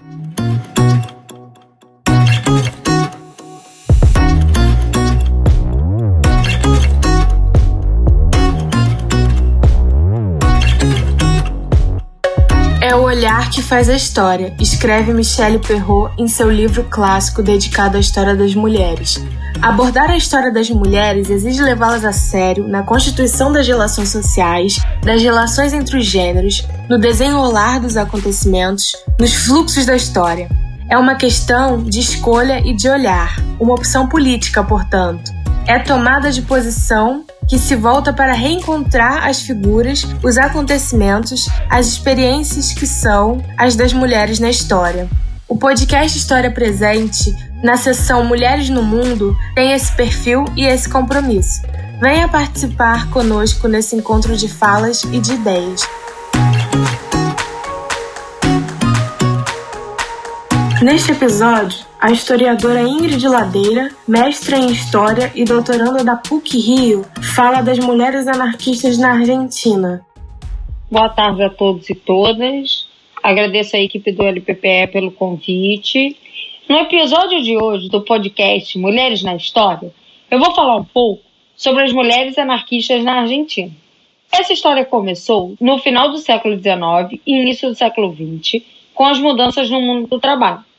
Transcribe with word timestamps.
É 0.00 0.39
o 0.39 0.39
olhar 13.10 13.50
que 13.50 13.60
faz 13.60 13.88
a 13.88 13.94
história, 13.94 14.54
escreve 14.60 15.12
Michelle 15.12 15.58
Perrault 15.58 16.14
em 16.16 16.28
seu 16.28 16.48
livro 16.48 16.84
clássico 16.84 17.42
dedicado 17.42 17.96
à 17.96 18.00
história 18.00 18.36
das 18.36 18.54
mulheres. 18.54 19.20
Abordar 19.60 20.08
a 20.10 20.16
história 20.16 20.52
das 20.52 20.70
mulheres 20.70 21.28
exige 21.28 21.60
levá-las 21.60 22.04
a 22.04 22.12
sério 22.12 22.68
na 22.68 22.84
constituição 22.84 23.52
das 23.52 23.66
relações 23.66 24.10
sociais, 24.10 24.78
das 25.02 25.20
relações 25.20 25.72
entre 25.72 25.98
os 25.98 26.06
gêneros, 26.06 26.64
no 26.88 26.98
desenrolar 26.98 27.80
dos 27.80 27.96
acontecimentos, 27.96 28.92
nos 29.18 29.34
fluxos 29.34 29.84
da 29.84 29.96
história. 29.96 30.48
É 30.88 30.96
uma 30.96 31.16
questão 31.16 31.82
de 31.82 31.98
escolha 31.98 32.60
e 32.64 32.74
de 32.76 32.88
olhar, 32.88 33.40
uma 33.58 33.74
opção 33.74 34.08
política, 34.08 34.62
portanto. 34.62 35.32
É 35.66 35.80
tomada 35.80 36.30
de 36.30 36.42
posição 36.42 37.24
que 37.50 37.58
se 37.58 37.74
volta 37.74 38.12
para 38.12 38.32
reencontrar 38.32 39.26
as 39.26 39.42
figuras, 39.42 40.06
os 40.22 40.38
acontecimentos, 40.38 41.48
as 41.68 41.88
experiências 41.88 42.72
que 42.72 42.86
são 42.86 43.44
as 43.58 43.74
das 43.74 43.92
mulheres 43.92 44.38
na 44.38 44.48
história. 44.48 45.08
O 45.48 45.58
podcast 45.58 46.16
História 46.16 46.48
Presente, 46.48 47.34
na 47.60 47.76
seção 47.76 48.24
Mulheres 48.24 48.70
no 48.70 48.84
Mundo, 48.84 49.36
tem 49.52 49.72
esse 49.72 49.90
perfil 49.90 50.44
e 50.56 50.64
esse 50.64 50.88
compromisso. 50.88 51.62
Venha 52.00 52.28
participar 52.28 53.10
conosco 53.10 53.66
nesse 53.66 53.96
encontro 53.96 54.36
de 54.36 54.46
falas 54.46 55.02
e 55.02 55.18
de 55.18 55.32
ideias. 55.32 55.82
Neste 60.82 61.12
episódio, 61.12 61.84
a 62.00 62.10
historiadora 62.10 62.80
Ingrid 62.80 63.22
Ladeira, 63.28 63.90
mestra 64.08 64.56
em 64.56 64.70
História 64.70 65.30
e 65.34 65.44
doutoranda 65.44 66.02
da 66.02 66.16
PUC 66.16 66.58
Rio, 66.58 67.04
fala 67.36 67.60
das 67.60 67.78
mulheres 67.78 68.26
anarquistas 68.26 68.96
na 68.96 69.12
Argentina. 69.12 70.00
Boa 70.90 71.10
tarde 71.10 71.42
a 71.42 71.50
todos 71.50 71.90
e 71.90 71.94
todas. 71.94 72.88
Agradeço 73.22 73.76
a 73.76 73.78
equipe 73.78 74.10
do 74.10 74.22
LPPE 74.22 74.86
pelo 74.90 75.12
convite. 75.12 76.16
No 76.66 76.78
episódio 76.78 77.42
de 77.42 77.58
hoje 77.58 77.90
do 77.90 78.00
podcast 78.00 78.78
Mulheres 78.78 79.22
na 79.22 79.36
História, 79.36 79.92
eu 80.30 80.38
vou 80.38 80.54
falar 80.54 80.76
um 80.76 80.84
pouco 80.84 81.22
sobre 81.54 81.82
as 81.82 81.92
mulheres 81.92 82.38
anarquistas 82.38 83.04
na 83.04 83.20
Argentina. 83.20 83.70
Essa 84.32 84.54
história 84.54 84.86
começou 84.86 85.54
no 85.60 85.76
final 85.76 86.10
do 86.10 86.16
século 86.16 86.56
XIX 86.56 87.20
e 87.26 87.34
início 87.38 87.68
do 87.68 87.74
século 87.74 88.14
XX, 88.14 88.64
com 88.94 89.04
as 89.04 89.18
mudanças 89.18 89.68
no 89.68 89.82
mundo 89.82 90.06
do 90.06 90.18
trabalho. 90.18 90.69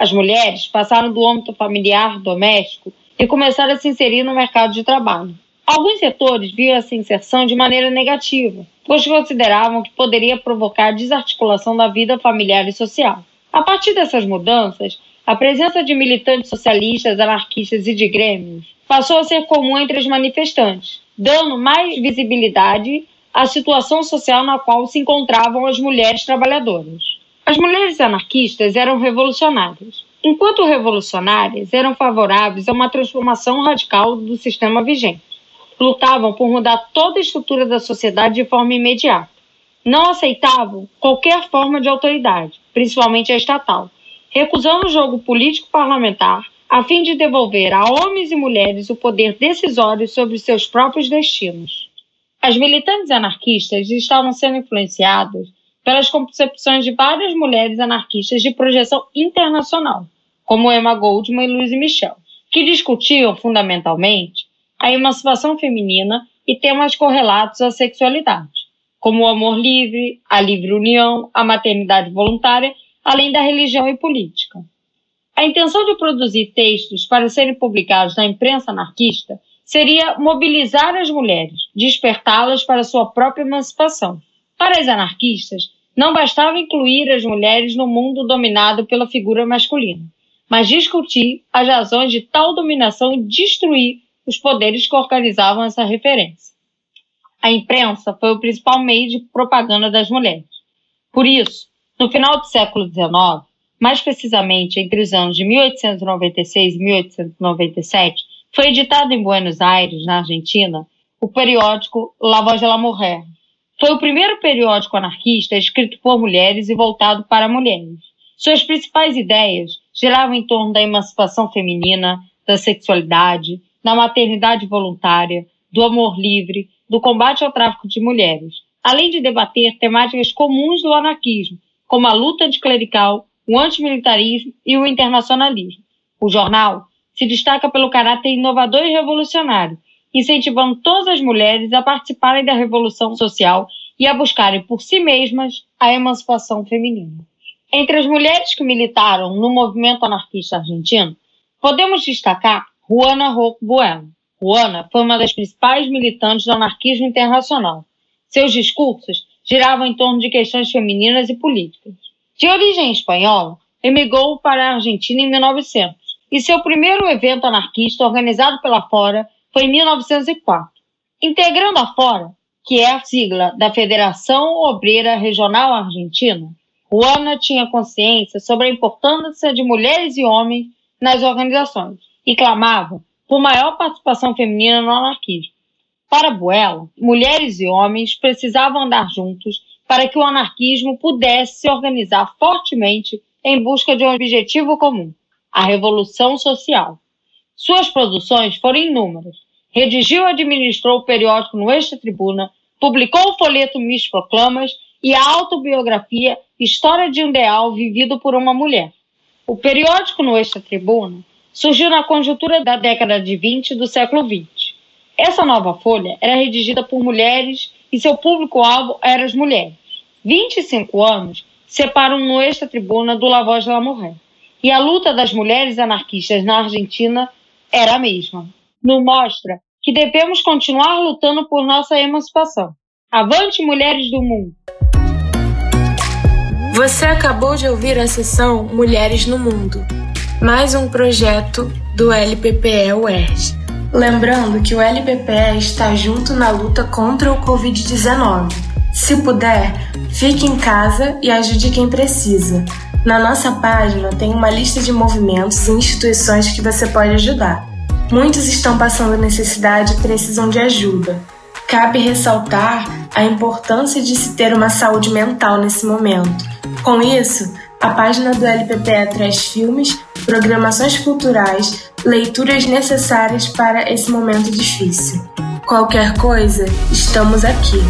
As 0.00 0.10
mulheres 0.10 0.66
passaram 0.66 1.12
do 1.12 1.28
âmbito 1.28 1.52
familiar, 1.52 2.18
doméstico 2.20 2.90
e 3.18 3.26
começaram 3.26 3.74
a 3.74 3.76
se 3.76 3.86
inserir 3.86 4.22
no 4.22 4.34
mercado 4.34 4.72
de 4.72 4.82
trabalho. 4.82 5.34
Alguns 5.66 5.98
setores 5.98 6.52
viam 6.52 6.74
essa 6.74 6.94
inserção 6.94 7.44
de 7.44 7.54
maneira 7.54 7.90
negativa, 7.90 8.66
pois 8.86 9.06
consideravam 9.06 9.82
que 9.82 9.90
poderia 9.90 10.38
provocar 10.38 10.92
desarticulação 10.92 11.76
da 11.76 11.86
vida 11.86 12.18
familiar 12.18 12.66
e 12.66 12.72
social. 12.72 13.22
A 13.52 13.60
partir 13.60 13.92
dessas 13.92 14.24
mudanças, 14.24 14.98
a 15.26 15.36
presença 15.36 15.84
de 15.84 15.94
militantes 15.94 16.48
socialistas, 16.48 17.20
anarquistas 17.20 17.86
e 17.86 17.94
de 17.94 18.08
grêmios 18.08 18.64
passou 18.88 19.18
a 19.18 19.24
ser 19.24 19.42
comum 19.42 19.76
entre 19.76 19.98
os 19.98 20.06
manifestantes, 20.06 21.02
dando 21.16 21.58
mais 21.58 22.00
visibilidade 22.00 23.04
à 23.34 23.44
situação 23.44 24.02
social 24.02 24.44
na 24.44 24.58
qual 24.58 24.86
se 24.86 24.98
encontravam 24.98 25.66
as 25.66 25.78
mulheres 25.78 26.24
trabalhadoras. 26.24 27.19
As 27.50 27.58
mulheres 27.58 28.00
anarquistas 28.00 28.76
eram 28.76 29.00
revolucionárias. 29.00 30.04
Enquanto 30.24 30.64
revolucionárias, 30.64 31.74
eram 31.74 31.96
favoráveis 31.96 32.68
a 32.68 32.72
uma 32.72 32.88
transformação 32.88 33.64
radical 33.64 34.14
do 34.14 34.36
sistema 34.36 34.84
vigente. 34.84 35.20
Lutavam 35.80 36.32
por 36.32 36.48
mudar 36.48 36.78
toda 36.94 37.18
a 37.18 37.20
estrutura 37.20 37.66
da 37.66 37.80
sociedade 37.80 38.36
de 38.36 38.44
forma 38.44 38.74
imediata. 38.74 39.28
Não 39.84 40.10
aceitavam 40.10 40.88
qualquer 41.00 41.50
forma 41.50 41.80
de 41.80 41.88
autoridade, 41.88 42.60
principalmente 42.72 43.32
a 43.32 43.36
estatal, 43.36 43.90
recusando 44.30 44.86
o 44.86 44.90
jogo 44.90 45.18
político-parlamentar 45.18 46.46
a 46.68 46.84
fim 46.84 47.02
de 47.02 47.16
devolver 47.16 47.72
a 47.72 47.82
homens 47.82 48.30
e 48.30 48.36
mulheres 48.36 48.90
o 48.90 48.94
poder 48.94 49.36
decisório 49.40 50.06
sobre 50.06 50.38
seus 50.38 50.68
próprios 50.68 51.08
destinos. 51.08 51.90
As 52.40 52.56
militantes 52.56 53.10
anarquistas 53.10 53.90
estavam 53.90 54.32
sendo 54.32 54.58
influenciadas 54.58 55.48
pelas 55.90 56.08
concepções 56.08 56.84
de 56.84 56.92
várias 56.92 57.34
mulheres 57.34 57.80
anarquistas 57.80 58.40
de 58.40 58.54
projeção 58.54 59.06
internacional, 59.12 60.06
como 60.44 60.70
Emma 60.70 60.94
Goldman 60.94 61.46
e 61.46 61.52
Louise 61.52 61.76
Michel, 61.76 62.14
que 62.48 62.64
discutiam 62.64 63.34
fundamentalmente 63.34 64.44
a 64.78 64.92
emancipação 64.92 65.58
feminina 65.58 66.24
e 66.46 66.54
temas 66.54 66.94
correlatos 66.94 67.60
à 67.60 67.72
sexualidade, 67.72 68.52
como 69.00 69.24
o 69.24 69.26
amor 69.26 69.58
livre, 69.58 70.20
a 70.30 70.40
livre 70.40 70.72
união, 70.72 71.28
a 71.34 71.42
maternidade 71.42 72.10
voluntária, 72.10 72.72
além 73.04 73.32
da 73.32 73.40
religião 73.40 73.88
e 73.88 73.96
política. 73.96 74.60
A 75.34 75.44
intenção 75.44 75.84
de 75.86 75.96
produzir 75.96 76.52
textos 76.54 77.04
para 77.04 77.28
serem 77.28 77.56
publicados 77.56 78.16
na 78.16 78.24
imprensa 78.24 78.70
anarquista 78.70 79.40
seria 79.64 80.16
mobilizar 80.20 80.94
as 80.94 81.10
mulheres, 81.10 81.62
despertá-las 81.74 82.62
para 82.62 82.84
sua 82.84 83.06
própria 83.06 83.42
emancipação 83.42 84.22
para 84.56 84.78
as 84.78 84.86
anarquistas, 84.86 85.79
não 86.00 86.14
bastava 86.14 86.58
incluir 86.58 87.10
as 87.10 87.22
mulheres 87.24 87.76
no 87.76 87.86
mundo 87.86 88.26
dominado 88.26 88.86
pela 88.86 89.06
figura 89.06 89.44
masculina, 89.44 90.02
mas 90.48 90.66
discutir 90.66 91.44
as 91.52 91.68
razões 91.68 92.10
de 92.10 92.22
tal 92.22 92.54
dominação 92.54 93.12
e 93.12 93.22
destruir 93.22 93.98
os 94.26 94.38
poderes 94.38 94.88
que 94.88 94.96
organizavam 94.96 95.62
essa 95.62 95.84
referência. 95.84 96.54
A 97.42 97.52
imprensa 97.52 98.16
foi 98.18 98.32
o 98.32 98.40
principal 98.40 98.82
meio 98.82 99.10
de 99.10 99.18
propaganda 99.30 99.90
das 99.90 100.08
mulheres. 100.08 100.46
Por 101.12 101.26
isso, 101.26 101.66
no 101.98 102.10
final 102.10 102.38
do 102.38 102.46
século 102.46 102.86
XIX, 102.86 103.46
mais 103.78 104.00
precisamente 104.00 104.80
entre 104.80 105.02
os 105.02 105.12
anos 105.12 105.36
de 105.36 105.44
1896 105.44 106.76
e 106.76 106.78
1897, 106.78 108.22
foi 108.54 108.68
editado 108.68 109.12
em 109.12 109.22
Buenos 109.22 109.60
Aires, 109.60 110.02
na 110.06 110.20
Argentina, 110.20 110.86
o 111.20 111.28
periódico 111.28 112.14
La 112.18 112.40
Voz 112.40 112.58
de 112.58 112.66
la 112.66 112.78
Mujer, 112.78 113.22
foi 113.80 113.92
o 113.92 113.98
primeiro 113.98 114.38
periódico 114.40 114.96
anarquista 114.98 115.56
escrito 115.56 115.98
por 116.02 116.18
mulheres 116.18 116.68
e 116.68 116.74
voltado 116.74 117.24
para 117.24 117.48
mulheres. 117.48 117.98
Suas 118.36 118.62
principais 118.62 119.16
ideias 119.16 119.72
giravam 119.94 120.34
em 120.34 120.46
torno 120.46 120.72
da 120.72 120.82
emancipação 120.82 121.50
feminina, 121.50 122.20
da 122.46 122.58
sexualidade, 122.58 123.60
da 123.82 123.94
maternidade 123.94 124.66
voluntária, 124.66 125.46
do 125.72 125.82
amor 125.82 126.18
livre, 126.18 126.68
do 126.88 127.00
combate 127.00 127.42
ao 127.42 127.52
tráfico 127.52 127.88
de 127.88 128.00
mulheres, 128.00 128.54
além 128.82 129.10
de 129.10 129.20
debater 129.20 129.78
temáticas 129.78 130.30
comuns 130.30 130.82
do 130.82 130.92
anarquismo, 130.92 131.58
como 131.86 132.06
a 132.06 132.12
luta 132.12 132.44
anticlerical, 132.44 133.26
o 133.46 133.58
antimilitarismo 133.58 134.52
e 134.64 134.76
o 134.76 134.86
internacionalismo. 134.86 135.82
O 136.20 136.28
jornal 136.28 136.84
se 137.14 137.26
destaca 137.26 137.70
pelo 137.70 137.90
caráter 137.90 138.30
inovador 138.30 138.82
e 138.84 138.92
revolucionário, 138.92 139.78
incentivando 140.12 140.76
todas 140.76 141.08
as 141.08 141.20
mulheres 141.20 141.72
a 141.72 141.82
participarem 141.82 142.44
da 142.44 142.52
revolução 142.52 143.14
social 143.16 143.68
e 143.98 144.06
a 144.06 144.14
buscarem 144.14 144.62
por 144.62 144.80
si 144.80 145.00
mesmas 145.00 145.64
a 145.78 145.92
emancipação 145.92 146.64
feminina. 146.64 147.24
Entre 147.72 147.98
as 147.98 148.06
mulheres 148.06 148.54
que 148.54 148.64
militaram 148.64 149.36
no 149.36 149.50
movimento 149.50 150.04
anarquista 150.04 150.56
argentino, 150.56 151.16
podemos 151.60 152.02
destacar 152.02 152.66
Juana 152.88 153.28
Roque 153.28 153.64
Bueno. 153.64 154.10
Juana 154.42 154.88
foi 154.90 155.02
uma 155.02 155.18
das 155.18 155.32
principais 155.32 155.88
militantes 155.88 156.46
do 156.46 156.52
anarquismo 156.52 157.06
internacional. 157.06 157.84
Seus 158.28 158.52
discursos 158.52 159.24
giravam 159.44 159.86
em 159.86 159.94
torno 159.94 160.18
de 160.18 160.30
questões 160.30 160.70
femininas 160.70 161.28
e 161.28 161.36
políticas. 161.36 161.94
De 162.36 162.48
origem 162.48 162.90
espanhola, 162.90 163.58
emigrou 163.82 164.38
para 164.38 164.70
a 164.70 164.74
Argentina 164.74 165.20
em 165.20 165.30
1900 165.30 165.96
e 166.32 166.40
seu 166.40 166.60
primeiro 166.60 167.06
evento 167.08 167.46
anarquista 167.46 168.04
organizado 168.04 168.60
pela 168.60 168.82
Fora 168.88 169.28
foi 169.52 169.64
em 169.64 169.72
1904. 169.72 170.70
Integrando 171.22 171.78
a 171.78 171.94
Fora, 171.94 172.30
que 172.64 172.80
é 172.80 172.92
a 172.92 173.00
sigla 173.00 173.54
da 173.58 173.72
Federação 173.72 174.54
Obreira 174.62 175.16
Regional 175.16 175.72
Argentina, 175.72 176.48
Juana 176.90 177.38
tinha 177.38 177.70
consciência 177.70 178.40
sobre 178.40 178.66
a 178.66 178.70
importância 178.70 179.54
de 179.54 179.62
mulheres 179.62 180.16
e 180.16 180.24
homens 180.24 180.66
nas 181.00 181.22
organizações 181.22 181.98
e 182.26 182.34
clamava 182.34 183.02
por 183.28 183.40
maior 183.40 183.76
participação 183.76 184.34
feminina 184.34 184.82
no 184.82 184.90
anarquismo. 184.90 185.52
Para 186.08 186.32
Buela, 186.32 186.88
mulheres 186.98 187.60
e 187.60 187.66
homens 187.68 188.16
precisavam 188.16 188.82
andar 188.82 189.08
juntos 189.10 189.62
para 189.86 190.08
que 190.08 190.18
o 190.18 190.22
anarquismo 190.22 190.98
pudesse 190.98 191.60
se 191.60 191.70
organizar 191.70 192.34
fortemente 192.38 193.22
em 193.44 193.62
busca 193.62 193.96
de 193.96 194.04
um 194.04 194.12
objetivo 194.12 194.76
comum, 194.76 195.14
a 195.52 195.64
revolução 195.64 196.36
social. 196.36 196.98
Suas 197.62 197.90
produções 197.90 198.56
foram 198.56 198.78
inúmeras. 198.78 199.36
Redigiu 199.70 200.22
e 200.22 200.30
administrou 200.30 201.00
o 201.00 201.02
periódico 201.02 201.58
no 201.58 201.70
Extra 201.70 201.98
Tribuna, 201.98 202.50
publicou 202.80 203.20
o 203.20 203.36
folheto 203.36 203.78
Mis 203.78 204.08
Proclamas 204.08 204.72
e 205.02 205.14
a 205.14 205.22
autobiografia 205.22 206.38
História 206.58 207.10
de 207.10 207.22
um 207.22 207.28
Ideal 207.28 207.74
Vivido 207.74 208.18
por 208.18 208.34
uma 208.34 208.54
Mulher. 208.54 208.94
O 209.46 209.58
periódico 209.58 210.22
no 210.22 210.38
Extra 210.38 210.62
Tribuna 210.62 211.22
surgiu 211.52 211.90
na 211.90 212.02
conjuntura 212.02 212.64
da 212.64 212.76
década 212.76 213.20
de 213.20 213.36
20 213.36 213.74
do 213.74 213.86
século 213.86 214.26
20. 214.26 214.74
Essa 215.18 215.44
nova 215.44 215.74
folha 215.74 216.16
era 216.18 216.36
redigida 216.36 216.82
por 216.82 217.04
mulheres 217.04 217.74
e 217.92 218.00
seu 218.00 218.16
público-alvo 218.16 218.98
eram 219.02 219.24
as 219.24 219.34
mulheres. 219.34 219.74
25 220.24 221.04
anos 221.04 221.44
separam 221.66 222.18
no 222.20 222.40
Extra 222.40 222.66
Tribuna 222.66 223.16
do 223.16 223.26
La 223.26 223.42
Voz 223.42 223.64
de 223.64 223.70
la 223.70 223.82
Mujer. 223.82 224.14
E 224.62 224.70
a 224.70 224.78
luta 224.78 225.12
das 225.12 225.34
mulheres 225.34 225.78
anarquistas 225.78 226.42
na 226.42 226.60
Argentina 226.60 227.30
era 227.72 227.94
a 227.94 227.98
mesma. 227.98 228.48
Nos 228.82 229.02
mostra 229.04 229.60
que 229.82 229.92
devemos 229.92 230.42
continuar 230.42 230.98
lutando 231.00 231.48
por 231.48 231.64
nossa 231.64 231.98
emancipação. 231.98 232.72
Avante, 233.10 233.64
mulheres 233.64 234.10
do 234.10 234.22
mundo! 234.22 234.54
Você 236.74 237.04
acabou 237.04 237.56
de 237.56 237.68
ouvir 237.68 237.98
a 237.98 238.06
sessão 238.06 238.64
Mulheres 238.64 239.26
no 239.26 239.38
Mundo, 239.38 239.84
mais 240.40 240.74
um 240.74 240.88
projeto 240.88 241.70
do 241.96 242.12
LPPE 242.12 242.92
UERJ. 242.94 243.58
Lembrando 243.92 244.62
que 244.62 244.74
o 244.74 244.80
LPPE 244.80 245.58
está 245.58 245.94
junto 245.94 246.32
na 246.34 246.50
luta 246.50 246.84
contra 246.84 247.32
o 247.32 247.44
Covid-19. 247.44 248.48
Se 248.92 249.22
puder, 249.22 249.92
fique 250.10 250.46
em 250.46 250.56
casa 250.56 251.18
e 251.22 251.30
ajude 251.30 251.70
quem 251.70 251.90
precisa. 251.90 252.64
Na 253.04 253.18
nossa 253.18 253.52
página 253.52 254.10
tem 254.10 254.34
uma 254.34 254.50
lista 254.50 254.80
de 254.80 254.92
movimentos 254.92 255.66
e 255.66 255.72
instituições 255.72 256.50
que 256.50 256.60
você 256.60 256.86
pode 256.86 257.10
ajudar. 257.10 257.66
Muitos 258.12 258.46
estão 258.46 258.76
passando 258.76 259.16
necessidade 259.16 259.94
e 259.94 260.00
precisam 260.00 260.50
de 260.50 260.58
ajuda. 260.58 261.18
Cabe 261.66 261.98
ressaltar 261.98 262.84
a 263.14 263.24
importância 263.24 264.02
de 264.02 264.14
se 264.14 264.34
ter 264.34 264.52
uma 264.52 264.68
saúde 264.68 265.08
mental 265.10 265.58
nesse 265.58 265.86
momento. 265.86 266.44
Com 266.82 267.00
isso, 267.00 267.54
a 267.80 267.90
página 267.90 268.32
do 268.32 268.44
LPPE 268.44 269.14
traz 269.14 269.46
filmes, 269.46 269.98
programações 270.26 270.98
culturais, 270.98 271.90
leituras 272.04 272.66
necessárias 272.66 273.48
para 273.48 273.90
esse 273.90 274.10
momento 274.10 274.50
difícil. 274.50 275.24
Qualquer 275.66 276.18
coisa, 276.18 276.66
estamos 276.90 277.44
aqui. 277.44 277.80